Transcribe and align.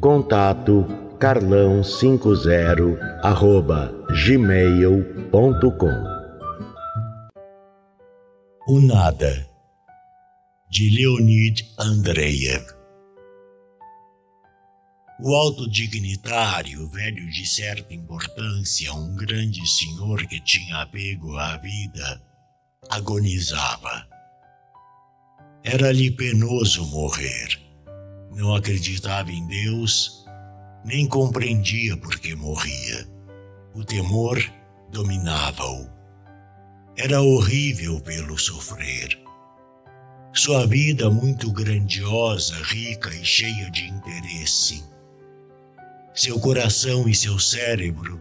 Contato 0.00 0.86
carlão50 1.18 3.00
arroba 3.20 3.92
gmail.com 4.24 6.04
O 8.68 8.80
Nada 8.80 9.44
de 10.70 10.88
Leonid 10.90 11.68
Andreev. 11.76 12.64
O 15.20 15.34
alto 15.34 15.68
dignitário, 15.68 16.88
velho 16.90 17.28
de 17.30 17.44
certa 17.44 17.92
importância, 17.92 18.94
um 18.94 19.16
grande 19.16 19.66
senhor 19.68 20.24
que 20.28 20.40
tinha 20.44 20.82
apego 20.82 21.36
à 21.36 21.56
vida, 21.56 22.22
agonizava. 22.88 24.06
Era-lhe 25.64 26.12
penoso 26.12 26.86
morrer 26.86 27.67
não 28.34 28.54
acreditava 28.54 29.30
em 29.30 29.46
Deus, 29.46 30.24
nem 30.84 31.06
compreendia 31.06 31.96
por 31.96 32.18
que 32.18 32.34
morria. 32.34 33.08
O 33.74 33.84
temor 33.84 34.38
dominava-o. 34.90 35.88
Era 36.96 37.20
horrível 37.20 38.02
vê-lo 38.04 38.38
sofrer. 38.38 39.18
Sua 40.32 40.66
vida 40.66 41.10
muito 41.10 41.50
grandiosa, 41.52 42.54
rica 42.62 43.14
e 43.14 43.24
cheia 43.24 43.70
de 43.70 43.88
interesse. 43.88 44.84
Seu 46.14 46.38
coração 46.40 47.08
e 47.08 47.14
seu 47.14 47.38
cérebro 47.38 48.20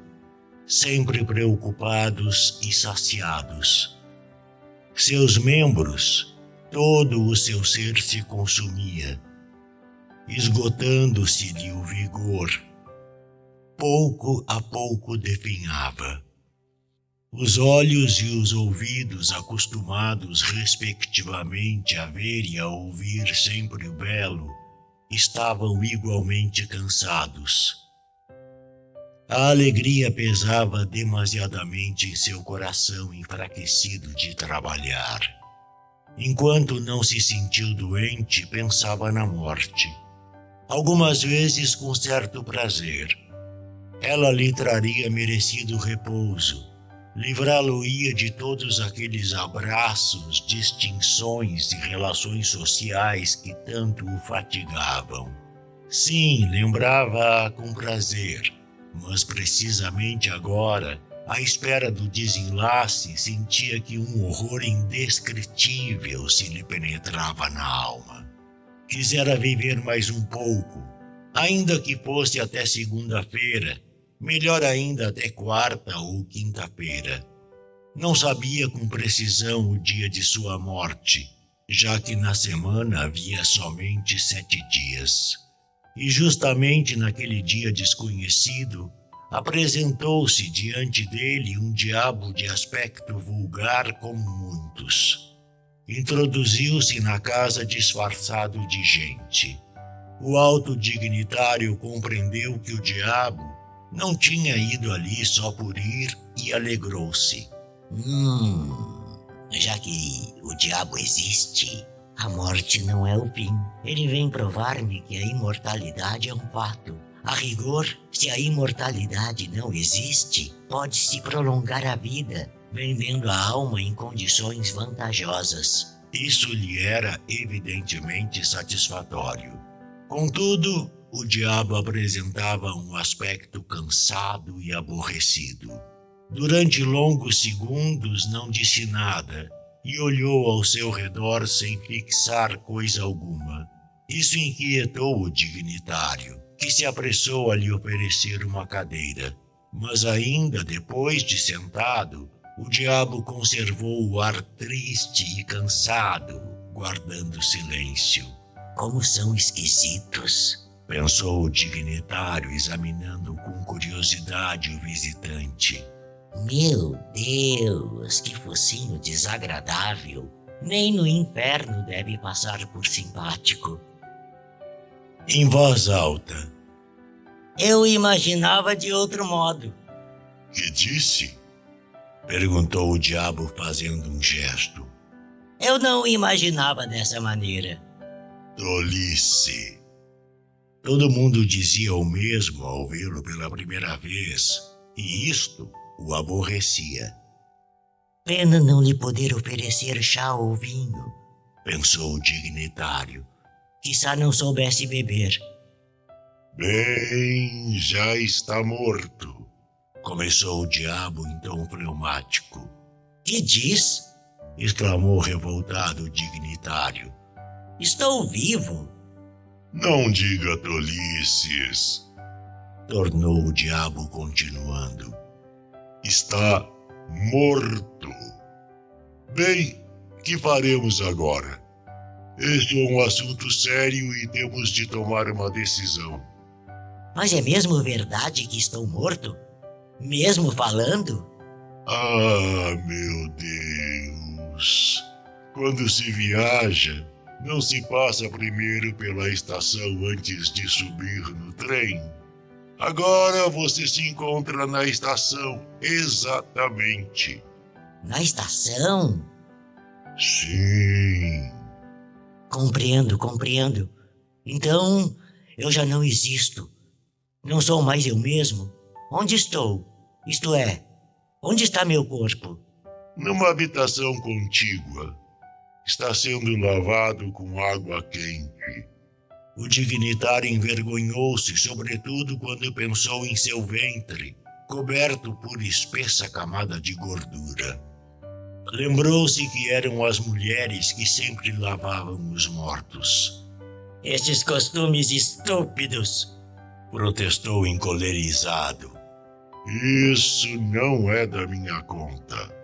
sempre 0.65 1.23
preocupados 1.23 2.59
e 2.61 2.71
saciados. 2.71 3.97
Seus 4.93 5.37
membros, 5.37 6.37
todo 6.69 7.23
o 7.23 7.35
seu 7.35 7.63
ser 7.63 7.97
se 8.01 8.21
consumia 8.23 9.19
esgotando-se-lhe 10.27 11.71
o 11.71 11.83
vigor. 11.83 12.49
Pouco 13.77 14.43
a 14.47 14.61
pouco 14.61 15.17
definhava. 15.17 16.21
Os 17.31 17.57
olhos 17.57 18.19
e 18.19 18.37
os 18.37 18.51
ouvidos, 18.51 19.31
acostumados 19.31 20.41
respectivamente 20.41 21.95
a 21.95 22.07
ver 22.07 22.43
e 22.45 22.57
a 22.57 22.67
ouvir 22.67 23.33
sempre 23.35 23.87
o 23.87 23.93
belo, 23.93 24.49
estavam 25.11 25.81
igualmente 25.83 26.65
cansados. 26.67 27.75
A 29.29 29.49
alegria 29.49 30.09
pesava 30.09 30.85
demasiadamente 30.85 32.09
em 32.09 32.15
seu 32.15 32.41
coração 32.43 33.13
enfraquecido 33.13 34.13
de 34.15 34.35
trabalhar. 34.35 35.19
Enquanto 36.17 36.79
não 36.79 37.03
se 37.03 37.19
sentiu 37.21 37.73
doente, 37.75 38.47
pensava 38.47 39.11
na 39.11 39.25
morte 39.25 39.87
algumas 40.67 41.23
vezes 41.23 41.75
com 41.75 41.93
certo 41.95 42.43
prazer. 42.43 43.07
Ela 44.01 44.31
lhe 44.31 44.53
traria 44.53 45.09
merecido 45.09 45.77
repouso, 45.77 46.67
livrá-lo-ia 47.15 48.13
de 48.13 48.29
todos 48.31 48.79
aqueles 48.79 49.33
abraços, 49.33 50.45
distinções 50.45 51.71
e 51.71 51.77
relações 51.77 52.49
sociais 52.49 53.35
que 53.35 53.55
tanto 53.65 54.05
o 54.05 54.19
fatigavam. 54.19 55.31
Sim, 55.89 56.47
lembrava-a 56.51 57.49
com 57.49 57.73
prazer, 57.73 58.53
mas 58.93 59.23
precisamente 59.23 60.29
agora, 60.29 60.99
à 61.25 61.41
espera 61.41 61.89
do 61.89 62.07
desenlace, 62.09 63.17
sentia 63.17 63.79
que 63.79 63.97
um 63.97 64.25
horror 64.25 64.63
indescritível 64.63 66.29
se 66.29 66.49
lhe 66.49 66.63
penetrava 66.63 67.49
na 67.49 67.65
alma. 67.65 68.26
Quisera 68.87 69.35
viver 69.35 69.83
mais 69.83 70.09
um 70.09 70.23
pouco, 70.27 70.81
ainda 71.33 71.77
que 71.77 71.97
fosse 71.97 72.39
até 72.39 72.65
segunda-feira, 72.65 73.77
melhor 74.17 74.63
ainda 74.63 75.09
até 75.09 75.29
quarta 75.29 75.97
ou 75.97 76.23
quinta-feira. 76.23 77.21
Não 77.93 78.15
sabia 78.15 78.69
com 78.69 78.87
precisão 78.87 79.71
o 79.71 79.77
dia 79.77 80.09
de 80.09 80.23
sua 80.23 80.57
morte, 80.57 81.29
já 81.67 81.99
que 81.99 82.15
na 82.15 82.33
semana 82.33 83.03
havia 83.03 83.43
somente 83.43 84.17
sete 84.17 84.65
dias. 84.69 85.33
E 85.97 86.09
justamente 86.09 86.95
naquele 86.95 87.41
dia 87.41 87.73
desconhecido, 87.73 88.89
apresentou-se 89.29 90.49
diante 90.49 91.05
dele 91.09 91.57
um 91.57 91.73
diabo 91.73 92.31
de 92.31 92.47
aspecto 92.47 93.19
vulgar 93.19 93.99
como 93.99 94.17
muitos 94.17 95.36
introduziu-se 95.87 96.99
na 96.99 97.19
casa 97.19 97.65
disfarçado 97.65 98.65
de 98.67 98.83
gente. 98.83 99.61
O 100.21 100.35
alto 100.37 100.75
dignitário 100.75 101.77
compreendeu 101.77 102.59
que 102.59 102.73
o 102.73 102.81
diabo 102.81 103.43
não 103.91 104.15
tinha 104.15 104.55
ido 104.57 104.91
ali 104.91 105.25
só 105.25 105.51
por 105.51 105.77
ir 105.77 106.17
e 106.35 106.53
alegrou-se. 106.53 107.47
Hum, 107.91 108.69
já 109.49 109.77
que 109.79 110.33
o 110.43 110.53
diabo 110.55 110.97
existe, 110.97 111.85
a 112.17 112.27
morte 112.27 112.83
não 112.83 113.07
é 113.07 113.15
o 113.15 113.31
fim. 113.33 113.53
Ele 113.85 114.07
vem 114.07 114.29
provar-me 114.29 115.01
que 115.01 115.15
a 115.15 115.21
imortalidade 115.21 116.27
é 116.27 116.33
um 116.33 116.51
fato. 116.51 116.97
A 117.23 117.33
rigor, 117.35 117.87
se 118.11 118.29
a 118.29 118.37
imortalidade 118.37 119.49
não 119.49 119.71
existe, 119.71 120.53
pode-se 120.67 121.21
prolongar 121.21 121.85
a 121.85 121.95
vida 121.95 122.51
vendendo 122.71 123.29
a 123.29 123.49
alma 123.49 123.81
em 123.81 123.93
condições 123.93 124.71
vantajosas. 124.71 125.97
Isso 126.13 126.53
lhe 126.53 126.79
era 126.79 127.19
evidentemente 127.27 128.45
satisfatório. 128.45 129.59
Contudo, 130.07 130.91
o 131.11 131.25
diabo 131.25 131.75
apresentava 131.75 132.73
um 132.73 132.95
aspecto 132.95 133.61
cansado 133.63 134.61
e 134.61 134.73
aborrecido. 134.73 135.71
Durante 136.29 136.83
longos 136.83 137.41
segundos 137.41 138.29
não 138.31 138.49
disse 138.49 138.85
nada 138.85 139.49
e 139.83 139.99
olhou 139.99 140.47
ao 140.47 140.63
seu 140.63 140.89
redor 140.89 141.47
sem 141.47 141.79
fixar 141.81 142.57
coisa 142.59 143.03
alguma. 143.03 143.65
Isso 144.09 144.37
inquietou 144.37 145.21
o 145.21 145.29
dignitário, 145.29 146.41
que 146.57 146.69
se 146.69 146.85
apressou 146.85 147.51
a 147.51 147.55
lhe 147.55 147.71
oferecer 147.71 148.43
uma 148.43 148.67
cadeira. 148.67 149.35
Mas 149.73 150.05
ainda 150.05 150.63
depois 150.63 151.23
de 151.23 151.37
sentado, 151.37 152.29
o 152.57 152.69
diabo 152.69 153.21
conservou 153.21 154.09
o 154.09 154.19
ar 154.19 154.41
triste 154.41 155.39
e 155.39 155.43
cansado, 155.43 156.41
guardando 156.73 157.41
silêncio. 157.41 158.25
Como 158.75 159.03
são 159.03 159.35
esquisitos, 159.35 160.67
pensou 160.87 161.43
o 161.43 161.49
dignitário, 161.49 162.49
examinando 162.51 163.35
com 163.35 163.63
curiosidade 163.65 164.75
o 164.75 164.79
visitante. 164.79 165.83
Meu 166.45 166.97
Deus, 167.13 168.19
que 168.21 168.35
focinho 168.35 168.99
desagradável! 168.99 170.31
Nem 170.61 170.93
no 170.93 171.05
inferno 171.05 171.85
deve 171.85 172.17
passar 172.17 172.65
por 172.67 172.85
simpático. 172.85 173.79
Em 175.27 175.47
voz 175.47 175.87
alta. 175.87 176.51
Eu 177.59 177.85
imaginava 177.85 178.75
de 178.75 178.91
outro 178.91 179.25
modo. 179.25 179.73
Que 180.51 180.71
disse? 180.71 181.37
Perguntou 182.27 182.91
o 182.91 182.99
diabo 182.99 183.47
fazendo 183.55 184.09
um 184.09 184.21
gesto. 184.21 184.85
Eu 185.61 185.79
não 185.79 186.05
imaginava 186.05 186.85
dessa 186.85 187.21
maneira. 187.21 187.81
Tolice. 188.57 189.79
Todo 190.83 191.09
mundo 191.09 191.45
dizia 191.45 191.95
o 191.95 192.03
mesmo 192.03 192.65
ao 192.65 192.87
vê-lo 192.87 193.23
pela 193.23 193.49
primeira 193.49 193.95
vez, 193.97 194.61
e 194.97 195.29
isto 195.29 195.71
o 195.99 196.13
aborrecia. 196.13 197.13
Pena 198.25 198.59
não 198.59 198.81
lhe 198.81 198.93
poder 198.93 199.33
oferecer 199.33 200.03
chá 200.03 200.35
ou 200.35 200.53
vinho, 200.53 201.05
pensou 201.63 202.15
o 202.15 202.21
dignitário. 202.21 203.25
Quizá 203.81 204.17
não 204.17 204.33
soubesse 204.33 204.85
beber. 204.85 205.37
Bem, 206.57 207.77
já 207.79 208.17
está 208.17 208.63
morto, 208.63 209.46
começou 210.07 210.63
o 210.63 210.69
diabo 210.69 211.27
em 211.27 211.37
tom 211.41 211.65
fleumático. 211.65 212.69
Que 213.25 213.41
diz? 213.41 214.05
exclamou 214.57 215.19
revoltado 215.19 216.03
o 216.03 216.09
dignitário. 216.09 217.13
Estou 217.77 218.25
vivo. 218.25 218.89
Não 219.73 220.09
diga 220.09 220.57
tolices, 220.59 222.09
tornou 222.87 223.47
o 223.47 223.53
diabo 223.53 224.07
continuando. 224.07 225.13
Está 226.05 226.65
morto. 227.29 228.09
Bem, 229.35 229.85
que 230.23 230.37
faremos 230.39 231.01
agora? 231.01 231.61
Este 232.39 232.81
é 232.81 232.93
um 232.93 233.01
assunto 233.01 233.51
sério 233.51 234.15
e 234.15 234.27
temos 234.29 234.69
de 234.69 234.87
tomar 234.87 235.29
uma 235.29 235.51
decisão. 235.51 236.21
Mas 237.13 237.33
é 237.33 237.41
mesmo 237.41 237.83
verdade 237.83 238.47
que 238.47 238.57
estou 238.57 238.87
morto? 238.87 239.35
Mesmo 239.99 240.51
falando? 240.51 241.25
Ah, 241.87 242.75
meu 242.85 243.29
Deus! 243.29 245.03
Quando 245.53 245.89
se 245.89 246.11
viaja, 246.11 247.05
não 247.43 247.61
se 247.61 247.81
passa 247.87 248.29
primeiro 248.29 248.93
pela 248.95 249.29
estação 249.29 250.05
antes 250.05 250.51
de 250.53 250.67
subir 250.67 251.21
no 251.35 251.53
trem. 251.53 252.01
Agora 252.79 253.49
você 253.49 253.87
se 253.87 254.07
encontra 254.07 254.67
na 254.67 254.83
estação, 254.83 255.65
exatamente. 255.81 257.43
Na 258.03 258.21
estação? 258.21 259.19
Sim. 260.19 261.51
Compreendo, 262.49 263.17
compreendo. 263.17 263.89
Então, 264.45 265.15
eu 265.57 265.71
já 265.71 265.85
não 265.85 266.03
existo. 266.03 266.69
Não 267.43 267.59
sou 267.59 267.81
mais 267.81 268.05
eu 268.05 268.15
mesmo. 268.17 268.71
Onde 269.09 269.35
estou? 269.35 269.87
Isto 270.27 270.53
é, 270.53 270.83
onde 271.41 271.63
está 271.63 271.85
meu 271.85 272.03
corpo? 272.05 272.59
Numa 273.15 273.49
habitação 273.49 274.13
contígua. 274.19 275.17
Está 275.87 276.13
sendo 276.13 276.57
lavado 276.57 277.31
com 277.31 277.57
água 277.57 278.03
quente. 278.03 278.87
O 279.57 279.65
dignitário 279.69 280.49
envergonhou-se, 280.49 281.55
sobretudo 281.55 282.37
quando 282.37 282.73
pensou 282.73 283.25
em 283.25 283.35
seu 283.35 283.65
ventre, 283.65 284.35
coberto 284.67 285.33
por 285.35 285.61
espessa 285.61 286.29
camada 286.29 286.79
de 286.81 286.93
gordura. 286.95 287.81
Lembrou-se 288.73 289.49
que 289.51 289.69
eram 289.69 290.03
as 290.03 290.19
mulheres 290.19 290.91
que 290.91 291.05
sempre 291.05 291.53
lavavam 291.53 292.33
os 292.33 292.47
mortos. 292.47 293.47
Estes 294.03 294.43
costumes 294.43 295.11
estúpidos! 295.11 296.35
protestou 296.91 297.67
encolerizado. 297.67 298.96
Isso 299.67 300.57
não 300.61 301.11
é 301.11 301.27
da 301.27 301.45
minha 301.45 301.81
conta, 301.83 302.55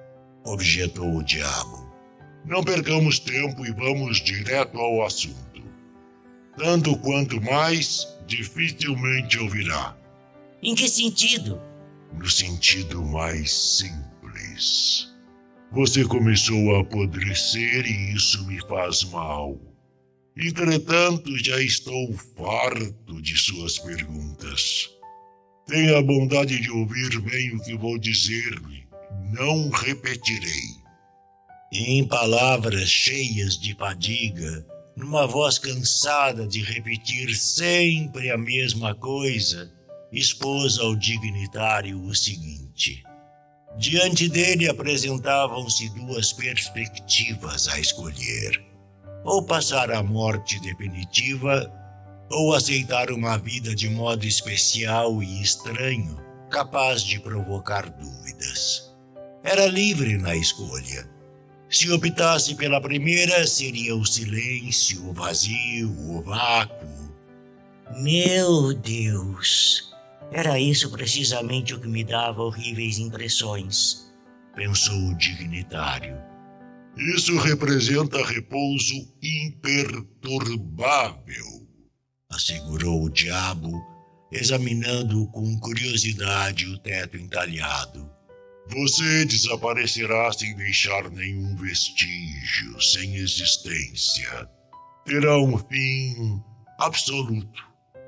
objetou 0.45 1.17
o 1.17 1.23
diabo. 1.23 1.91
Não 2.45 2.63
percamos 2.63 3.19
tempo 3.19 3.65
e 3.65 3.73
vamos 3.73 4.21
direto 4.21 4.77
ao 4.77 5.05
assunto. 5.05 5.61
Tanto 6.57 6.97
quanto 6.99 7.41
mais, 7.41 8.07
dificilmente 8.25 9.37
ouvirá. 9.37 9.97
Em 10.61 10.75
que 10.75 10.87
sentido? 10.87 11.59
No 12.17 12.29
sentido 12.29 13.03
mais 13.03 13.51
simples. 13.51 15.13
Você 15.73 16.05
começou 16.05 16.75
a 16.75 16.81
apodrecer 16.81 17.85
e 17.85 18.15
isso 18.15 18.45
me 18.47 18.61
faz 18.61 19.03
mal. 19.05 19.59
Entretanto, 20.37 21.37
já 21.43 21.61
estou 21.61 22.13
farto 22.13 23.21
de 23.21 23.35
suas 23.37 23.77
perguntas. 23.77 24.89
Tenha 25.65 25.97
a 25.97 26.03
bondade 26.03 26.59
de 26.59 26.69
ouvir 26.69 27.19
bem 27.21 27.55
o 27.55 27.63
que 27.63 27.77
vou 27.77 27.97
dizer-lhe. 27.97 28.85
Não 29.31 29.69
repetirei. 29.69 30.83
Em 31.71 32.05
palavras 32.05 32.89
cheias 32.89 33.57
de 33.57 33.73
fadiga, 33.75 34.65
numa 34.95 35.25
voz 35.25 35.57
cansada 35.57 36.45
de 36.45 36.61
repetir 36.61 37.33
sempre 37.35 38.29
a 38.29 38.37
mesma 38.37 38.93
coisa, 38.93 39.71
expôs 40.11 40.77
ao 40.77 40.95
dignitário 40.95 41.99
o 42.03 42.13
seguinte. 42.13 43.01
Diante 43.77 44.29
dele 44.29 44.69
apresentavam-se 44.69 45.89
duas 45.95 46.31
perspectivas 46.33 47.67
a 47.69 47.79
escolher: 47.79 48.61
ou 49.23 49.43
passar 49.45 49.89
a 49.91 50.03
morte 50.03 50.59
definitiva, 50.59 51.71
ou 52.33 52.53
aceitar 52.53 53.11
uma 53.11 53.37
vida 53.37 53.73
de 53.73 53.89
modo 53.89 54.25
especial 54.25 55.23
e 55.23 55.41
estranho, 55.41 56.19
capaz 56.49 57.03
de 57.03 57.19
provocar 57.19 57.89
dúvidas. 57.89 58.93
Era 59.43 59.65
livre 59.65 60.17
na 60.17 60.35
escolha 60.35 61.13
se 61.73 61.91
optasse 61.91 62.53
pela 62.53 62.79
primeira, 62.79 63.47
seria 63.47 63.95
o 63.95 64.05
silêncio, 64.05 65.09
o 65.09 65.13
vazio, 65.13 65.89
o 66.07 66.21
vácuo. 66.21 67.11
Meu 67.97 68.75
Deus! 68.75 69.91
Era 70.31 70.59
isso 70.59 70.91
precisamente 70.91 71.73
o 71.73 71.79
que 71.79 71.87
me 71.87 72.03
dava 72.03 72.43
horríveis 72.43 72.99
impressões, 72.99 74.13
pensou 74.55 74.95
o 74.95 75.17
dignitário. 75.17 76.15
Isso 76.95 77.35
representa 77.39 78.23
repouso 78.23 79.11
imperturbável, 79.23 81.67
assegurou 82.35 83.03
o 83.03 83.09
diabo, 83.09 83.71
examinando 84.31 85.27
com 85.27 85.59
curiosidade 85.59 86.65
o 86.67 86.77
teto 86.79 87.17
entalhado. 87.17 88.09
Você 88.69 89.25
desaparecerá 89.25 90.31
sem 90.31 90.55
deixar 90.55 91.09
nenhum 91.11 91.55
vestígio, 91.57 92.81
sem 92.81 93.15
existência. 93.15 94.49
Terá 95.05 95.37
um 95.37 95.57
fim 95.57 96.41
absoluto. 96.79 97.61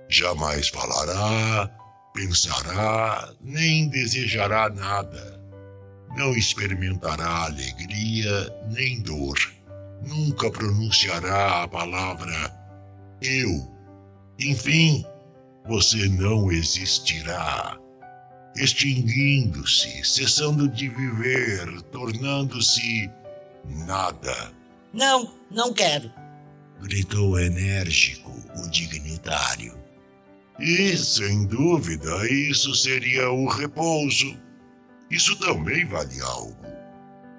Jamais 0.10 0.69
falará, 0.69 1.69
pensará, 2.13 3.33
nem 3.42 3.89
desejará 3.89 4.69
nada. 4.69 5.42
Não 6.16 6.33
experimentará 6.36 7.45
alegria 7.45 8.50
nem 8.71 9.01
dor. 9.01 9.38
Nunca 10.07 10.50
pronunciará 10.50 11.64
a 11.64 11.68
palavra 11.68 12.66
eu. 13.21 13.75
Enfim, 14.39 15.06
você 15.68 16.07
não 16.09 16.51
existirá 16.51 17.80
extinguindo-se, 18.57 20.04
cessando 20.04 20.68
de 20.68 20.87
viver, 20.87 21.81
tornando-se 21.92 23.09
nada. 23.65 24.54
Não, 24.94 25.33
não 25.51 25.73
quero! 25.73 26.09
gritou 26.81 27.39
enérgico 27.39 28.31
o 28.57 28.69
dignitário. 28.69 29.77
E, 30.59 30.95
sem 30.95 31.45
dúvida, 31.45 32.31
isso 32.31 32.73
seria 32.73 33.30
o 33.30 33.47
repouso. 33.47 34.37
Isso 35.09 35.35
também 35.37 35.85
vale 35.85 36.19
algo. 36.21 36.65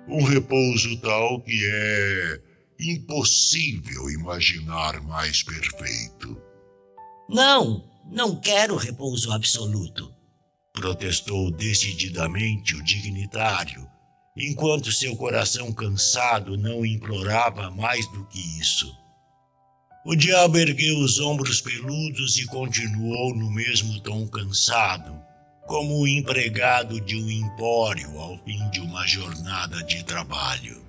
Um 0.08 0.22
repouso 0.22 1.00
tal 1.00 1.40
que 1.40 1.58
é 1.64 2.40
impossível 2.78 4.10
imaginar 4.10 5.00
mais 5.02 5.42
perfeito. 5.42 6.40
Não, 7.28 7.85
não 8.11 8.37
quero 8.37 8.76
repouso 8.76 9.33
absoluto 9.33 10.16
protestou 10.76 11.50
decididamente 11.50 12.76
o 12.76 12.85
dignitário, 12.85 13.88
enquanto 14.37 14.92
seu 14.92 15.16
coração 15.16 15.73
cansado 15.73 16.54
não 16.59 16.85
implorava 16.85 17.71
mais 17.71 18.06
do 18.12 18.26
que 18.26 18.38
isso. 18.61 18.95
O 20.04 20.14
diabo 20.14 20.59
ergueu 20.59 20.99
os 20.99 21.18
ombros 21.18 21.62
peludos 21.62 22.37
e 22.37 22.45
continuou 22.47 23.35
no 23.35 23.50
mesmo 23.50 23.99
tom 24.00 24.28
cansado, 24.28 25.18
como 25.66 25.99
o 25.99 26.06
empregado 26.06 27.00
de 27.00 27.16
um 27.16 27.28
empório 27.28 28.16
ao 28.21 28.38
fim 28.45 28.68
de 28.68 28.80
uma 28.80 29.04
jornada 29.06 29.83
de 29.83 30.04
trabalho. 30.04 30.86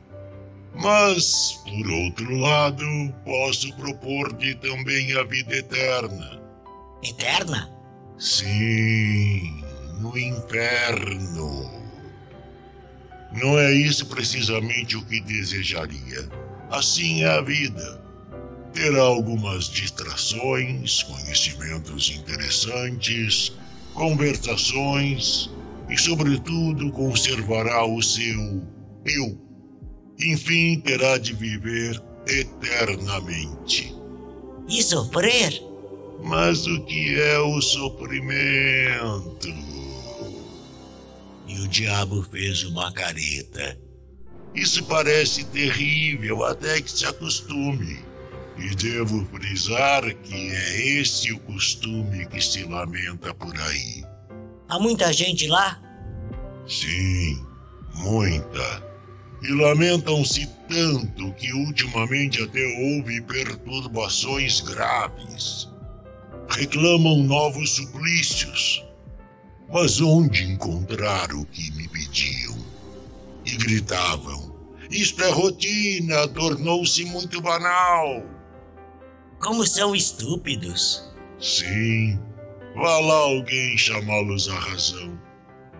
Mas, 0.79 1.59
por 1.63 1.91
outro 1.91 2.35
lado, 2.37 2.85
posso 3.25 3.73
propor-lhe 3.75 4.55
também 4.55 5.11
a 5.17 5.23
vida 5.23 5.55
eterna. 5.55 6.39
Eterna? 7.03 7.71
Sim, 8.19 9.63
no 9.99 10.17
inferno. 10.17 11.71
Não 13.33 13.57
é 13.57 13.73
isso 13.73 14.05
precisamente 14.05 14.95
o 14.95 15.05
que 15.05 15.19
desejaria. 15.21 16.29
Assim 16.69 17.23
é 17.23 17.29
a 17.29 17.41
vida. 17.41 18.01
Terá 18.73 19.01
algumas 19.01 19.69
distrações, 19.69 21.01
conhecimentos 21.03 22.11
interessantes, 22.15 23.51
conversações 23.93 25.49
e, 25.89 25.97
sobretudo, 25.97 26.91
conservará 26.91 27.85
o 27.85 28.01
seu 28.01 28.63
eu. 29.05 29.46
Enfim, 30.19 30.79
terá 30.79 31.17
de 31.17 31.33
viver 31.33 32.01
eternamente. 32.27 33.95
E 34.67 34.81
sofrer? 34.83 35.61
Mas 36.23 36.65
o 36.65 36.81
que 36.85 37.19
é 37.19 37.39
o 37.39 37.61
sofrimento? 37.61 39.47
E 41.47 41.59
o 41.59 41.67
diabo 41.67 42.23
fez 42.23 42.63
uma 42.63 42.91
careta. 42.91 43.77
Isso 44.55 44.83
parece 44.85 45.45
terrível 45.45 46.43
até 46.43 46.81
que 46.81 46.91
se 46.91 47.05
acostume. 47.05 47.99
E 48.57 48.75
devo 48.75 49.23
frisar 49.25 50.03
que 50.15 50.49
é 50.49 50.99
esse 50.99 51.31
o 51.31 51.39
costume 51.41 52.25
que 52.25 52.41
se 52.41 52.63
lamenta 52.63 53.31
por 53.35 53.55
aí. 53.55 54.03
Há 54.67 54.79
muita 54.79 55.13
gente 55.13 55.45
lá? 55.47 55.79
Sim, 56.67 57.39
muita. 57.93 58.86
E 59.43 59.51
lamentam-se 59.53 60.47
tanto 60.67 61.31
que 61.33 61.53
ultimamente 61.53 62.41
até 62.41 62.65
houve 62.79 63.21
perturbações 63.21 64.61
graves. 64.61 65.69
Reclamam 66.49 67.23
novos 67.23 67.75
suplícios. 67.75 68.83
Mas 69.69 69.99
onde 69.99 70.43
encontrar 70.43 71.31
o 71.33 71.45
que 71.45 71.71
me 71.71 71.87
pediam? 71.89 72.57
E 73.45 73.55
gritavam: 73.57 74.55
Isto 74.89 75.23
é 75.23 75.29
rotina, 75.29 76.27
tornou-se 76.29 77.03
muito 77.05 77.41
banal. 77.41 78.23
Como 79.39 79.65
são 79.67 79.93
estúpidos. 79.95 81.03
Sim, 81.39 82.19
vá 82.75 82.99
lá 82.99 83.15
alguém 83.15 83.77
chamá-los 83.77 84.49
à 84.49 84.57
razão. 84.57 85.19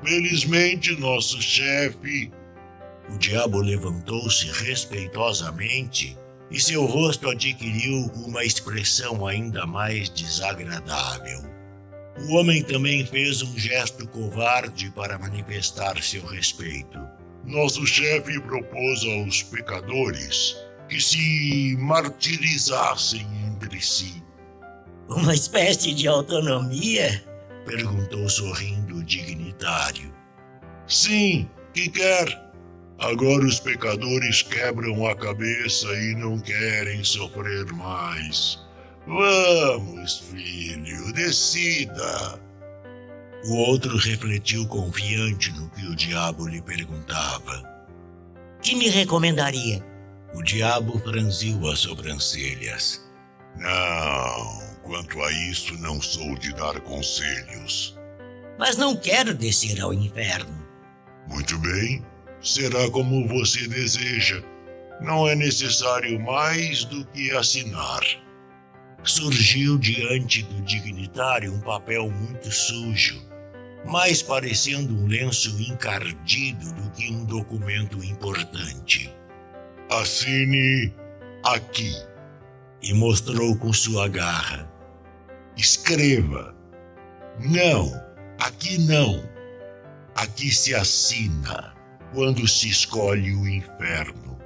Felizmente, 0.04 0.96
nosso 1.00 1.42
chefe. 1.42 2.32
O 3.10 3.18
diabo 3.18 3.60
levantou-se 3.60 4.48
respeitosamente 4.66 6.18
e 6.52 6.60
seu 6.60 6.86
rosto 6.86 7.30
adquiriu 7.30 8.12
uma 8.16 8.44
expressão 8.44 9.26
ainda 9.26 9.66
mais 9.66 10.10
desagradável. 10.10 11.42
O 12.20 12.36
homem 12.36 12.64
também 12.64 13.06
fez 13.06 13.42
um 13.42 13.58
gesto 13.58 14.08
covarde 14.08 14.90
para 14.92 15.20
manifestar 15.20 16.02
seu 16.02 16.26
respeito. 16.26 17.00
Nosso 17.46 17.86
chefe 17.86 18.40
propôs 18.42 19.04
aos 19.04 19.44
pecadores 19.44 20.58
que 20.90 21.00
se 21.00 21.78
martirizassem 21.80 23.26
entre 23.46 23.82
si. 23.82 24.24
Uma 25.08 25.34
espécie 25.34 25.94
de 25.94 26.08
autonomia? 26.08 27.24
perguntou 27.66 28.30
sorrindo 28.30 28.98
o 28.98 29.04
dignitário. 29.04 30.14
Sim, 30.88 31.50
que 31.74 31.90
quer. 31.90 32.47
Agora 33.00 33.46
os 33.46 33.60
pecadores 33.60 34.42
quebram 34.42 35.06
a 35.06 35.16
cabeça 35.16 35.88
e 35.94 36.16
não 36.16 36.40
querem 36.40 37.04
sofrer 37.04 37.72
mais. 37.74 38.60
Vamos, 39.06 40.20
filho, 40.32 41.14
decida. 41.14 42.40
O 43.46 43.56
outro 43.56 43.96
refletiu 43.98 44.68
confiante 44.68 45.52
no 45.52 45.70
que 45.70 45.86
o 45.86 45.96
diabo 45.96 46.48
lhe 46.48 46.62
perguntava. 46.62 47.64
Que 48.62 48.76
me 48.76 48.90
recomendaria? 48.90 49.86
O 50.34 50.42
diabo 50.42 51.00
franziu 51.00 51.70
as 51.70 51.80
sobrancelhas. 51.80 53.08
Não, 53.58 54.60
quanto 54.84 55.22
a 55.22 55.32
isso, 55.32 55.78
não 55.78 56.02
sou 56.02 56.36
de 56.38 56.54
dar 56.54 56.80
conselhos. 56.82 57.98
Mas 58.58 58.76
não 58.76 58.96
quero 58.96 59.34
descer 59.36 59.80
ao 59.80 59.94
inferno. 59.94 60.68
Muito 61.28 61.58
bem, 61.60 62.04
será 62.42 62.90
como 62.92 63.28
você 63.28 63.68
deseja. 63.68 64.42
Não 65.02 65.28
é 65.28 65.36
necessário 65.36 66.20
mais 66.20 66.84
do 66.86 67.06
que 67.08 67.32
assinar. 67.32 68.02
Surgiu 69.04 69.78
diante 69.78 70.44
do 70.44 70.62
dignitário 70.64 71.54
um 71.54 71.62
papel 71.62 72.10
muito 72.10 72.52
sujo, 72.52 73.22
mais 73.86 74.22
parecendo 74.22 74.94
um 74.96 75.08
lenço 75.08 75.50
encardido 75.62 76.74
do 76.74 76.90
que 76.92 77.12
um 77.12 77.24
documento 77.26 78.04
importante. 78.04 79.14
Assine 79.90 80.94
aqui. 81.46 81.94
E 82.82 82.94
mostrou 82.94 83.56
com 83.58 83.74
sua 83.74 84.08
garra. 84.08 84.72
Escreva. 85.56 86.56
Não, 87.40 87.92
aqui 88.40 88.78
não. 88.78 89.28
Aqui 90.16 90.52
se 90.52 90.76
assina 90.76 91.77
quando 92.14 92.48
se 92.48 92.70
escolhe 92.70 93.34
o 93.34 93.48
inferno. 93.48 94.38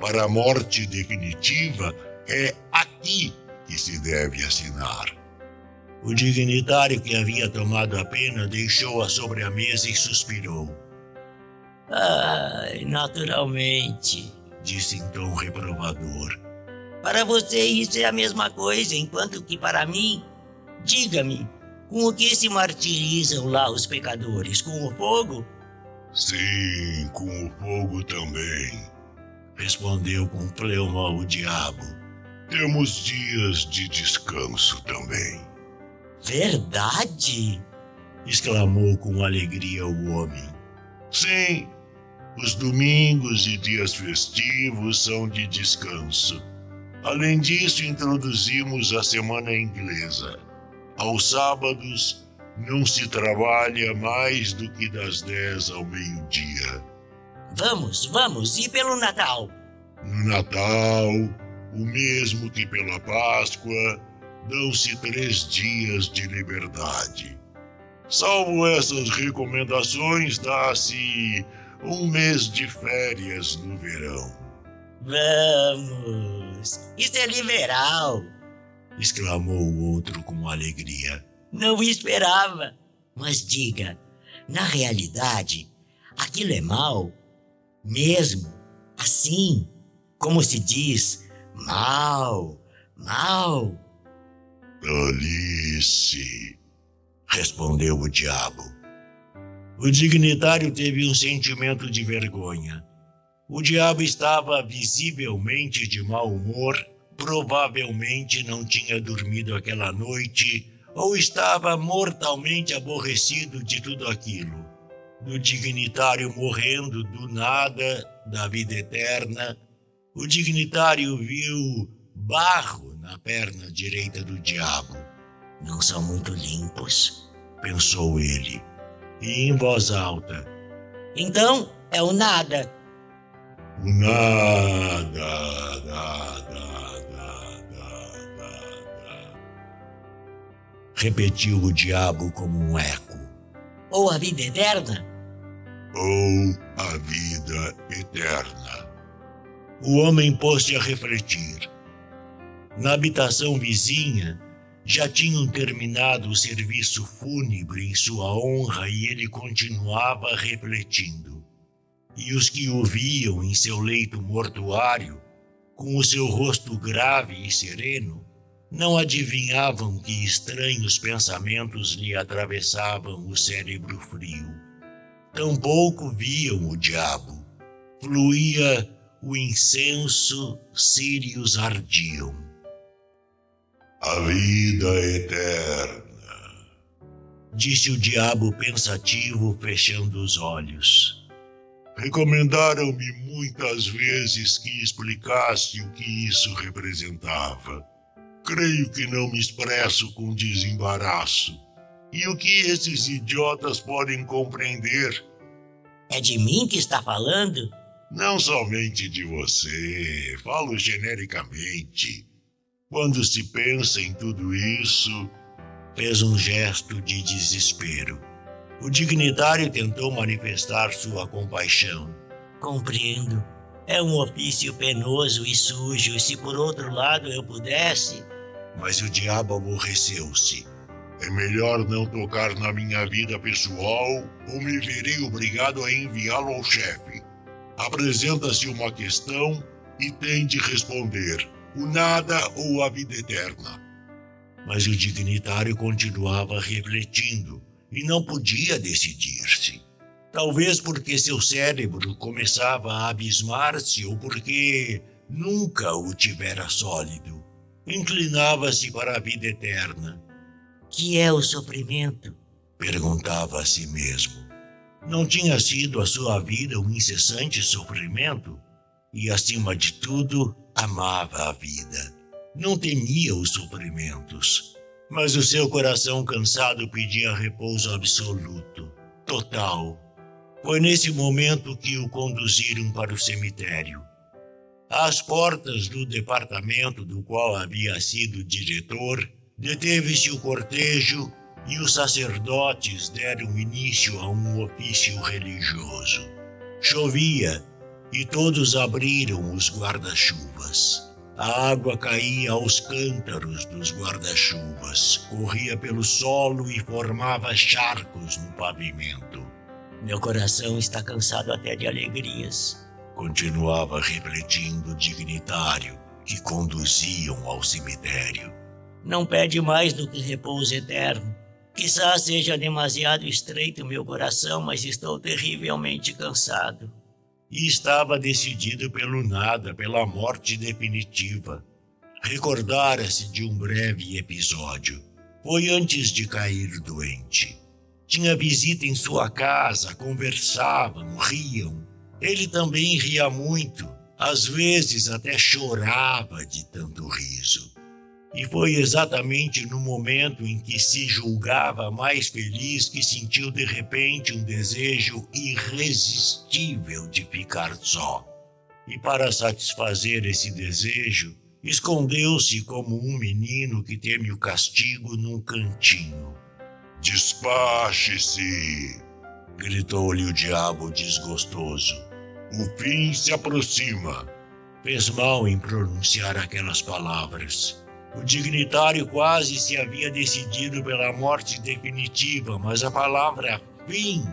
Para 0.00 0.24
a 0.24 0.28
morte 0.28 0.86
definitiva, 0.86 1.94
é 2.28 2.54
aqui 2.72 3.32
que 3.66 3.78
se 3.78 3.98
deve 4.00 4.44
assinar. 4.44 5.06
O 6.02 6.14
dignitário 6.14 7.00
que 7.00 7.16
havia 7.16 7.48
tomado 7.48 7.98
a 7.98 8.04
pena 8.04 8.46
deixou-a 8.46 9.08
sobre 9.08 9.42
a 9.42 9.50
mesa 9.50 9.88
e 9.88 9.94
suspirou. 9.94 10.68
Ai, 11.90 12.84
naturalmente, 12.84 14.32
disse 14.62 14.98
em 14.98 15.08
tom 15.08 15.34
reprovador. 15.34 16.38
Para 17.02 17.24
você 17.24 17.62
isso 17.62 17.98
é 17.98 18.04
a 18.04 18.12
mesma 18.12 18.50
coisa, 18.50 18.94
enquanto 18.94 19.42
que 19.42 19.56
para 19.56 19.86
mim, 19.86 20.22
diga-me, 20.84 21.48
com 21.88 22.06
o 22.06 22.12
que 22.12 22.34
se 22.34 22.48
martirizam 22.48 23.46
lá 23.46 23.70
os 23.70 23.86
pecadores? 23.86 24.60
Com 24.60 24.86
o 24.86 24.94
fogo? 24.96 25.46
Sim, 26.14 27.08
com 27.12 27.26
o 27.46 27.50
fogo 27.58 28.04
também, 28.04 28.88
respondeu 29.56 30.28
com 30.28 30.48
pleuma 30.50 31.08
o 31.10 31.24
diabo. 31.24 31.82
Temos 32.48 33.04
dias 33.04 33.66
de 33.66 33.88
descanso 33.88 34.80
também. 34.84 35.40
Verdade? 36.24 37.60
exclamou 38.26 38.96
com 38.98 39.24
alegria 39.24 39.84
o 39.84 40.10
homem. 40.12 40.48
Sim, 41.10 41.68
os 42.38 42.54
domingos 42.54 43.48
e 43.48 43.56
dias 43.58 43.94
festivos 43.94 45.02
são 45.02 45.28
de 45.28 45.48
descanso. 45.48 46.40
Além 47.02 47.40
disso, 47.40 47.84
introduzimos 47.84 48.94
a 48.94 49.02
semana 49.02 49.52
inglesa. 49.52 50.38
Aos 50.96 51.30
sábados, 51.30 52.23
não 52.58 52.84
se 52.86 53.08
trabalha 53.08 53.94
mais 53.94 54.52
do 54.52 54.70
que 54.72 54.88
das 54.90 55.22
dez 55.22 55.70
ao 55.70 55.84
meio-dia. 55.84 56.82
Vamos, 57.56 58.06
vamos, 58.06 58.58
e 58.58 58.68
pelo 58.68 58.96
Natal? 58.96 59.48
No 60.04 60.28
Natal, 60.28 61.08
o 61.72 61.84
mesmo 61.84 62.50
que 62.50 62.66
pela 62.66 63.00
Páscoa, 63.00 64.00
dão-se 64.48 64.96
três 64.98 65.48
dias 65.48 66.08
de 66.08 66.26
liberdade. 66.26 67.38
Salvo 68.08 68.66
essas 68.66 69.08
recomendações, 69.10 70.38
dá-se 70.38 71.44
um 71.82 72.06
mês 72.08 72.48
de 72.48 72.68
férias 72.68 73.56
no 73.56 73.76
verão. 73.78 74.32
Vamos! 75.02 76.80
Isso 76.96 77.16
é 77.18 77.26
liberal! 77.26 78.22
exclamou 78.98 79.60
o 79.60 79.92
outro 79.92 80.22
com 80.22 80.48
alegria. 80.48 81.24
Não 81.54 81.80
esperava! 81.80 82.74
Mas 83.14 83.46
diga, 83.46 83.96
na 84.48 84.64
realidade, 84.64 85.70
aquilo 86.18 86.52
é 86.52 86.60
mal? 86.60 87.12
Mesmo? 87.84 88.52
Assim? 88.98 89.68
Como 90.18 90.42
se 90.42 90.58
diz? 90.58 91.30
Mal! 91.54 92.60
Mal! 92.96 93.72
Tolice! 94.82 96.58
respondeu 97.28 98.00
o 98.00 98.10
diabo. 98.10 98.64
O 99.78 99.88
dignitário 99.92 100.72
teve 100.72 101.08
um 101.08 101.14
sentimento 101.14 101.88
de 101.88 102.02
vergonha. 102.02 102.84
O 103.48 103.62
diabo 103.62 104.02
estava 104.02 104.60
visivelmente 104.60 105.86
de 105.86 106.02
mau 106.02 106.34
humor, 106.34 106.76
provavelmente 107.16 108.42
não 108.42 108.64
tinha 108.64 109.00
dormido 109.00 109.54
aquela 109.54 109.92
noite 109.92 110.73
ou 110.94 111.16
estava 111.16 111.76
mortalmente 111.76 112.72
aborrecido 112.72 113.62
de 113.62 113.80
tudo 113.80 114.08
aquilo. 114.08 114.64
Do 115.22 115.38
dignitário 115.38 116.34
morrendo 116.36 117.02
do 117.02 117.28
nada 117.28 118.04
da 118.26 118.46
vida 118.46 118.74
eterna, 118.74 119.56
o 120.14 120.26
dignitário 120.26 121.16
viu 121.16 121.88
barro 122.14 122.96
na 123.00 123.18
perna 123.18 123.70
direita 123.70 124.22
do 124.22 124.38
diabo. 124.38 124.96
Não 125.62 125.80
são 125.80 126.02
muito 126.02 126.32
limpos, 126.32 127.30
pensou 127.62 128.20
ele 128.20 128.62
e 129.20 129.48
em 129.48 129.56
voz 129.56 129.90
alta. 129.90 130.46
Então 131.16 131.70
é 131.90 132.02
o 132.02 132.12
nada. 132.12 132.70
O 133.82 133.88
nada, 133.88 135.10
nada, 135.84 136.43
Repetiu 141.04 141.62
o 141.62 141.70
diabo 141.70 142.32
como 142.32 142.58
um 142.58 142.78
eco. 142.78 143.18
Ou 143.90 144.10
a 144.10 144.16
vida 144.16 144.40
eterna? 144.40 145.04
ou 145.94 146.56
a 146.78 146.96
vida 146.96 147.76
eterna. 147.90 148.88
O 149.82 149.98
homem 149.98 150.34
pôs-se 150.34 150.74
a 150.74 150.80
refletir. 150.80 151.70
Na 152.78 152.94
habitação 152.94 153.58
vizinha, 153.58 154.40
já 154.82 155.06
tinham 155.06 155.46
terminado 155.46 156.30
o 156.30 156.34
serviço 156.34 157.04
fúnebre 157.04 157.86
em 157.86 157.94
sua 157.94 158.32
honra 158.34 158.88
e 158.88 159.08
ele 159.08 159.28
continuava 159.28 160.34
refletindo. 160.34 161.44
E 162.16 162.32
os 162.32 162.48
que 162.48 162.70
o 162.70 162.82
viam 162.82 163.44
em 163.44 163.52
seu 163.52 163.78
leito 163.78 164.22
mortuário, 164.22 165.20
com 165.76 165.98
o 165.98 166.02
seu 166.02 166.24
rosto 166.24 166.78
grave 166.78 167.46
e 167.46 167.52
sereno, 167.52 168.24
não 168.74 168.98
adivinhavam 168.98 169.98
que 170.00 170.24
estranhos 170.24 170.98
pensamentos 170.98 171.92
lhe 171.92 172.16
atravessavam 172.16 173.24
o 173.28 173.36
cérebro 173.36 174.00
frio. 174.00 174.52
Tampouco 175.32 176.10
viam 176.10 176.68
o 176.68 176.76
diabo. 176.76 177.44
Fluía 178.02 178.90
o 179.22 179.36
incenso, 179.36 180.58
círios 180.74 181.56
ardiam. 181.56 182.34
A 184.02 184.20
vida 184.20 184.88
eterna, 185.00 186.04
disse 187.54 187.90
o 187.90 187.96
diabo 187.96 188.52
pensativo, 188.54 189.56
fechando 189.62 190.22
os 190.22 190.36
olhos. 190.36 191.24
Recomendaram-me 191.96 193.12
muitas 193.22 193.86
vezes 193.86 194.58
que 194.58 194.82
explicasse 194.82 195.80
o 195.80 195.90
que 195.92 196.26
isso 196.26 196.52
representava. 196.54 197.93
Creio 198.44 198.90
que 198.90 199.06
não 199.06 199.30
me 199.30 199.40
expresso 199.40 200.12
com 200.12 200.34
desembaraço. 200.34 201.58
E 202.12 202.28
o 202.28 202.36
que 202.36 202.60
esses 202.60 203.08
idiotas 203.08 203.80
podem 203.80 204.24
compreender? 204.24 205.24
É 206.10 206.20
de 206.20 206.38
mim 206.38 206.68
que 206.68 206.76
está 206.76 207.02
falando? 207.02 207.70
Não 208.12 208.38
somente 208.38 209.08
de 209.08 209.24
você, 209.24 210.36
falo 210.44 210.78
genericamente. 210.78 212.26
Quando 212.90 213.24
se 213.24 213.42
pensa 213.44 214.00
em 214.00 214.12
tudo 214.12 214.54
isso, 214.54 215.28
fez 215.96 216.22
um 216.22 216.38
gesto 216.38 217.00
de 217.00 217.22
desespero. 217.22 218.20
O 218.82 218.90
dignitário 218.90 219.70
tentou 219.70 220.12
manifestar 220.12 220.92
sua 220.92 221.26
compaixão. 221.26 222.14
Compreendo. 222.60 223.42
É 223.86 224.02
um 224.02 224.14
ofício 224.18 224.72
penoso 224.74 225.44
e 225.44 225.54
sujo, 225.54 226.14
e 226.14 226.20
se 226.20 226.36
por 226.36 226.56
outro 226.56 226.92
lado 226.92 227.32
eu 227.32 227.42
pudesse. 227.42 228.33
Mas 228.78 229.00
o 229.02 229.08
diabo 229.08 229.56
aborreceu-se. 229.56 230.66
É 231.20 231.30
melhor 231.30 231.88
não 231.88 232.06
tocar 232.06 232.54
na 232.56 232.72
minha 232.72 233.06
vida 233.06 233.38
pessoal 233.38 234.28
ou 234.48 234.60
me 234.60 234.78
verei 234.80 235.20
obrigado 235.20 235.82
a 235.84 235.92
enviá-lo 235.92 236.54
ao 236.54 236.64
chefe. 236.64 237.22
Apresenta-se 237.76 238.68
uma 238.68 238.92
questão 238.92 239.62
e 239.98 240.10
tem 240.10 240.46
de 240.46 240.58
responder 240.58 241.48
o 241.76 241.86
nada 241.86 242.38
ou 242.56 242.82
a 242.82 242.88
vida 242.88 243.14
eterna. 243.14 243.80
Mas 244.66 244.86
o 244.86 244.96
dignitário 244.96 245.76
continuava 245.76 246.60
refletindo 246.60 247.62
e 247.92 248.02
não 248.04 248.22
podia 248.22 248.78
decidir-se. 248.78 249.82
Talvez 250.32 250.80
porque 250.80 251.16
seu 251.16 251.40
cérebro 251.40 252.16
começava 252.16 252.92
a 252.92 253.08
abismar-se 253.10 254.04
ou 254.04 254.16
porque 254.16 255.00
nunca 255.28 255.94
o 255.94 256.12
tivera 256.12 256.68
sólido. 256.68 257.43
Inclinava-se 257.86 258.90
para 258.90 259.16
a 259.16 259.20
vida 259.20 259.46
eterna. 259.46 260.22
Que 260.90 261.18
é 261.18 261.32
o 261.32 261.42
sofrimento? 261.42 262.34
Perguntava 262.78 263.60
a 263.60 263.64
si 263.66 263.86
mesmo. 263.88 264.44
Não 265.06 265.26
tinha 265.26 265.60
sido 265.60 266.00
a 266.00 266.06
sua 266.06 266.40
vida 266.40 266.78
um 266.78 266.90
incessante 266.90 267.62
sofrimento? 267.62 268.58
E, 269.12 269.30
acima 269.30 269.76
de 269.76 269.92
tudo, 269.94 270.56
amava 270.74 271.50
a 271.50 271.52
vida. 271.52 272.14
Não 272.56 272.78
temia 272.78 273.34
os 273.34 273.50
sofrimentos, 273.50 274.76
mas 275.10 275.36
o 275.36 275.42
seu 275.42 275.68
coração 275.68 276.24
cansado 276.24 276.88
pedia 276.88 277.34
repouso 277.34 277.92
absoluto, 277.94 278.90
total. 279.26 279.98
Foi 280.62 280.80
nesse 280.80 281.12
momento 281.12 281.76
que 281.76 281.98
o 281.98 282.08
conduziram 282.08 282.90
para 282.92 283.12
o 283.12 283.18
cemitério. 283.18 284.02
Às 284.96 285.20
portas 285.20 285.88
do 285.88 286.06
departamento 286.06 287.04
do 287.04 287.20
qual 287.24 287.56
havia 287.56 288.00
sido 288.00 288.44
diretor, 288.44 289.28
deteve-se 289.58 290.30
o 290.30 290.38
cortejo 290.38 291.32
e 291.66 291.80
os 291.80 291.94
sacerdotes 291.94 293.08
deram 293.08 293.58
início 293.58 294.16
a 294.20 294.30
um 294.30 294.62
ofício 294.62 295.20
religioso. 295.20 296.30
Chovia 296.80 297.60
e 298.12 298.24
todos 298.24 298.76
abriram 298.76 299.52
os 299.52 299.68
guarda-chuvas. 299.68 301.12
A 301.36 301.70
água 301.70 301.98
caía 301.98 302.52
aos 302.52 302.78
cântaros 302.78 303.64
dos 303.64 303.90
guarda-chuvas, 303.90 305.26
corria 305.28 305.76
pelo 305.76 306.04
solo 306.04 306.70
e 306.70 306.78
formava 306.78 307.52
charcos 307.56 308.36
no 308.36 308.52
pavimento. 308.52 309.44
Meu 310.04 310.20
coração 310.20 310.78
está 310.78 311.02
cansado 311.02 311.52
até 311.52 311.74
de 311.74 311.88
alegrias. 311.88 312.83
Continuava 313.14 314.00
refletindo 314.00 314.92
o 314.92 314.96
dignitário 314.96 315.98
que 316.24 316.40
conduziam 316.42 317.46
ao 317.48 317.62
cemitério. 317.62 318.52
Não 319.04 319.26
pede 319.26 319.60
mais 319.60 319.92
do 319.92 320.08
que 320.08 320.20
repouso 320.20 320.74
eterno. 320.74 321.34
Quizás 321.74 322.22
seja 322.22 322.56
demasiado 322.56 323.26
estreito 323.26 323.84
meu 323.84 324.04
coração, 324.04 324.62
mas 324.62 324.84
estou 324.84 325.18
terrivelmente 325.18 326.12
cansado 326.12 326.90
e 327.54 327.68
estava 327.68 328.18
decidido 328.18 328.90
pelo 328.90 329.22
nada, 329.22 329.72
pela 329.72 330.04
morte 330.04 330.56
definitiva. 330.56 331.64
Recordara-se 332.20 333.30
de 333.30 333.44
um 333.44 333.56
breve 333.56 334.18
episódio. 334.18 335.00
Foi 335.40 335.68
antes 335.68 336.08
de 336.08 336.26
cair 336.26 336.80
doente. 336.80 337.56
Tinha 338.08 338.36
visita 338.36 338.86
em 338.86 338.94
sua 338.96 339.30
casa, 339.30 339.94
conversavam, 339.94 341.16
riam. 341.16 341.86
Ele 342.20 342.48
também 342.48 342.96
ria 342.96 343.28
muito, 343.28 343.88
às 344.18 344.46
vezes 344.46 345.08
até 345.08 345.36
chorava 345.36 346.44
de 346.46 346.64
tanto 346.66 347.06
riso. 347.08 347.72
E 348.34 348.44
foi 348.46 348.74
exatamente 348.74 349.64
no 349.66 349.78
momento 349.78 350.44
em 350.44 350.58
que 350.58 350.78
se 350.78 351.06
julgava 351.06 351.90
mais 351.90 352.28
feliz 352.28 352.88
que 352.88 353.00
sentiu 353.00 353.50
de 353.50 353.64
repente 353.64 354.32
um 354.32 354.42
desejo 354.42 355.28
irresistível 355.32 357.06
de 357.06 357.24
ficar 357.26 357.76
só. 357.76 358.26
E 358.88 358.98
para 358.98 359.30
satisfazer 359.30 360.26
esse 360.26 360.50
desejo, 360.50 361.36
escondeu-se 361.62 362.62
como 362.62 362.98
um 362.98 363.18
menino 363.18 363.84
que 363.84 363.96
teme 363.96 364.32
o 364.32 364.38
castigo 364.38 365.16
num 365.16 365.40
cantinho. 365.40 366.34
Despache-se! 367.00 369.03
Gritou-lhe 369.58 370.24
o 370.24 370.32
diabo 370.32 370.90
desgostoso. 370.90 371.94
O 372.52 372.78
fim 372.78 373.12
se 373.12 373.32
aproxima. 373.32 374.26
Fez 374.82 375.08
mal 375.10 375.48
em 375.48 375.58
pronunciar 375.58 376.36
aquelas 376.36 376.82
palavras. 376.82 377.84
O 378.16 378.22
dignitário 378.22 379.06
quase 379.06 379.58
se 379.58 379.76
havia 379.76 380.10
decidido 380.10 380.84
pela 380.84 381.12
morte 381.12 381.60
definitiva, 381.60 382.58
mas 382.58 382.84
a 382.84 382.90
palavra 382.90 383.60
fim 383.88 384.24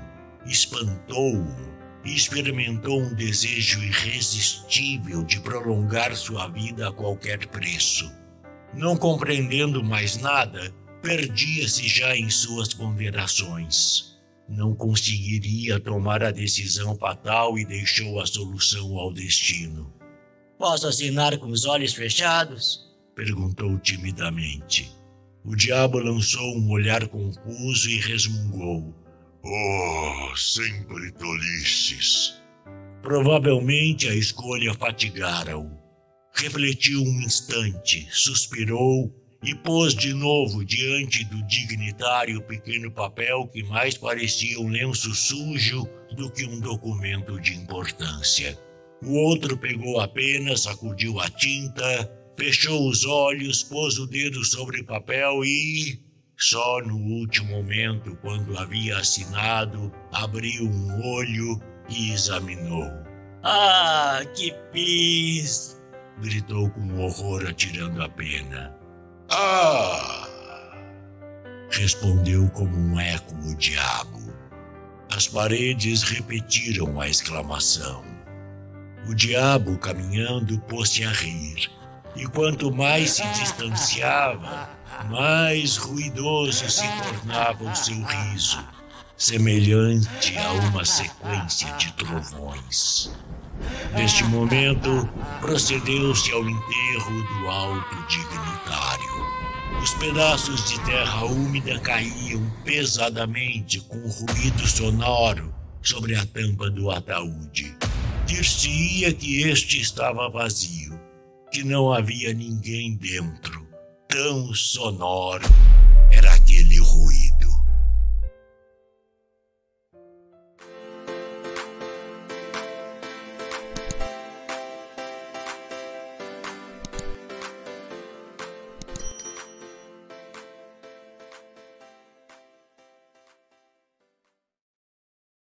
espantou-o 0.46 1.72
e 2.04 2.16
experimentou 2.16 3.00
um 3.00 3.14
desejo 3.14 3.82
irresistível 3.84 5.24
de 5.24 5.40
prolongar 5.40 6.16
sua 6.16 6.48
vida 6.48 6.90
a 6.90 6.92
qualquer 6.92 7.48
preço. 7.48 8.12
Não 8.74 8.96
compreendendo 8.96 9.84
mais 9.84 10.18
nada, 10.18 10.74
perdia-se 11.02 11.88
já 11.88 12.16
em 12.16 12.30
suas 12.30 12.74
ponderações. 12.74 14.11
Não 14.48 14.76
conseguiria 14.76 15.80
tomar 15.80 16.24
a 16.24 16.32
decisão 16.32 16.98
fatal 16.98 17.58
e 17.58 17.66
deixou 17.66 18.20
a 18.20 18.26
solução 18.26 18.98
ao 18.98 19.14
destino. 19.14 19.92
Posso 20.58 20.88
assinar 20.88 21.38
com 21.38 21.48
os 21.48 21.66
olhos 21.66 21.94
fechados? 21.94 22.88
Perguntou 23.16 23.80
timidamente. 23.80 24.92
O 25.44 25.56
diabo 25.56 25.98
lançou 25.98 26.56
um 26.56 26.70
olhar 26.70 27.08
confuso 27.08 27.90
e 27.90 27.98
resmungou. 28.00 28.94
Oh, 29.44 30.36
sempre 30.38 31.12
tolices. 31.14 32.36
Provavelmente 33.02 34.08
a 34.08 34.14
escolha 34.14 34.74
fatigara-o. 34.76 35.72
Refletiu 36.34 37.02
um 37.02 37.22
instante, 37.22 38.08
suspirou 38.12 39.12
e 39.44 39.56
pôs 39.56 39.96
de 39.96 40.14
novo 40.14 40.64
diante 40.64 41.24
do 41.26 41.42
dignitário 41.48 42.40
o 42.40 42.44
pequeno 42.44 42.92
papel 42.92 43.48
que 43.48 43.64
mais 43.64 43.98
parecia 43.98 44.60
um 44.60 44.70
lenço 44.70 45.14
sujo 45.16 45.88
do 46.16 46.32
que 46.32 46.46
um 46.46 46.60
documento 46.60 47.40
de 47.40 47.56
importância. 47.56 48.58
O 49.04 49.14
outro 49.14 49.58
pegou 49.58 50.00
a 50.00 50.08
pena, 50.08 50.56
sacudiu 50.56 51.20
a 51.20 51.30
tinta 51.30 52.22
fechou 52.42 52.90
os 52.90 53.06
olhos, 53.06 53.62
pôs 53.62 54.00
o 54.00 54.08
dedo 54.08 54.44
sobre 54.44 54.82
o 54.82 54.86
papel 54.86 55.44
e 55.46 56.00
Só 56.38 56.82
no 56.82 56.98
último 56.98 57.52
momento, 57.52 58.18
quando 58.20 58.58
havia 58.58 58.98
assinado, 58.98 59.92
abriu 60.12 60.66
um 60.66 61.06
olho 61.06 61.62
e 61.88 62.12
examinou. 62.12 62.90
Ah, 63.44 64.22
que 64.36 64.52
pis! 64.74 65.80
gritou 66.20 66.68
com 66.72 67.00
horror, 67.00 67.46
atirando 67.48 68.02
a 68.02 68.10
pena. 68.10 68.81
Ah! 69.34 70.28
respondeu 71.72 72.50
como 72.50 72.78
um 72.78 73.00
eco 73.00 73.34
o 73.46 73.56
diabo. 73.56 74.34
As 75.10 75.28
paredes 75.28 76.04
repetiram 76.04 77.00
a 77.00 77.08
exclamação. 77.08 78.04
O 79.08 79.16
diabo, 79.16 79.78
caminhando, 79.78 80.60
pôs-se 80.62 81.04
a 81.04 81.12
rir, 81.12 81.72
e 82.16 82.26
quanto 82.28 82.74
mais 82.74 83.12
se 83.12 83.28
distanciava, 83.30 84.70
mais 85.10 85.78
ruidoso 85.78 86.70
se 86.70 86.88
tornava 87.02 87.64
o 87.64 87.76
seu 87.76 88.02
riso, 88.04 88.60
semelhante 89.18 90.38
a 90.38 90.52
uma 90.52 90.86
sequência 90.86 91.72
de 91.78 91.92
trovões. 91.94 93.12
Neste 93.94 94.24
momento, 94.26 95.10
procedeu-se 95.40 96.32
ao 96.32 96.48
enterro 96.48 97.24
do 97.24 97.50
alto 97.50 98.08
dignitário. 98.08 98.91
Os 99.82 99.96
pedaços 99.96 100.70
de 100.70 100.80
terra 100.82 101.26
úmida 101.26 101.80
caíam 101.80 102.40
pesadamente 102.64 103.80
com 103.82 103.98
ruído 103.98 104.68
sonoro 104.68 105.52
sobre 105.82 106.16
a 106.16 106.24
tampa 106.28 106.70
do 106.70 106.92
ataúde. 106.92 107.76
Dir-se-ia 108.28 109.12
que 109.12 109.42
este 109.42 109.82
estava 109.82 110.30
vazio, 110.30 111.00
que 111.52 111.64
não 111.64 111.92
havia 111.92 112.32
ninguém 112.32 112.96
dentro. 112.96 113.68
Tão 114.08 114.54
sonoro 114.54 115.48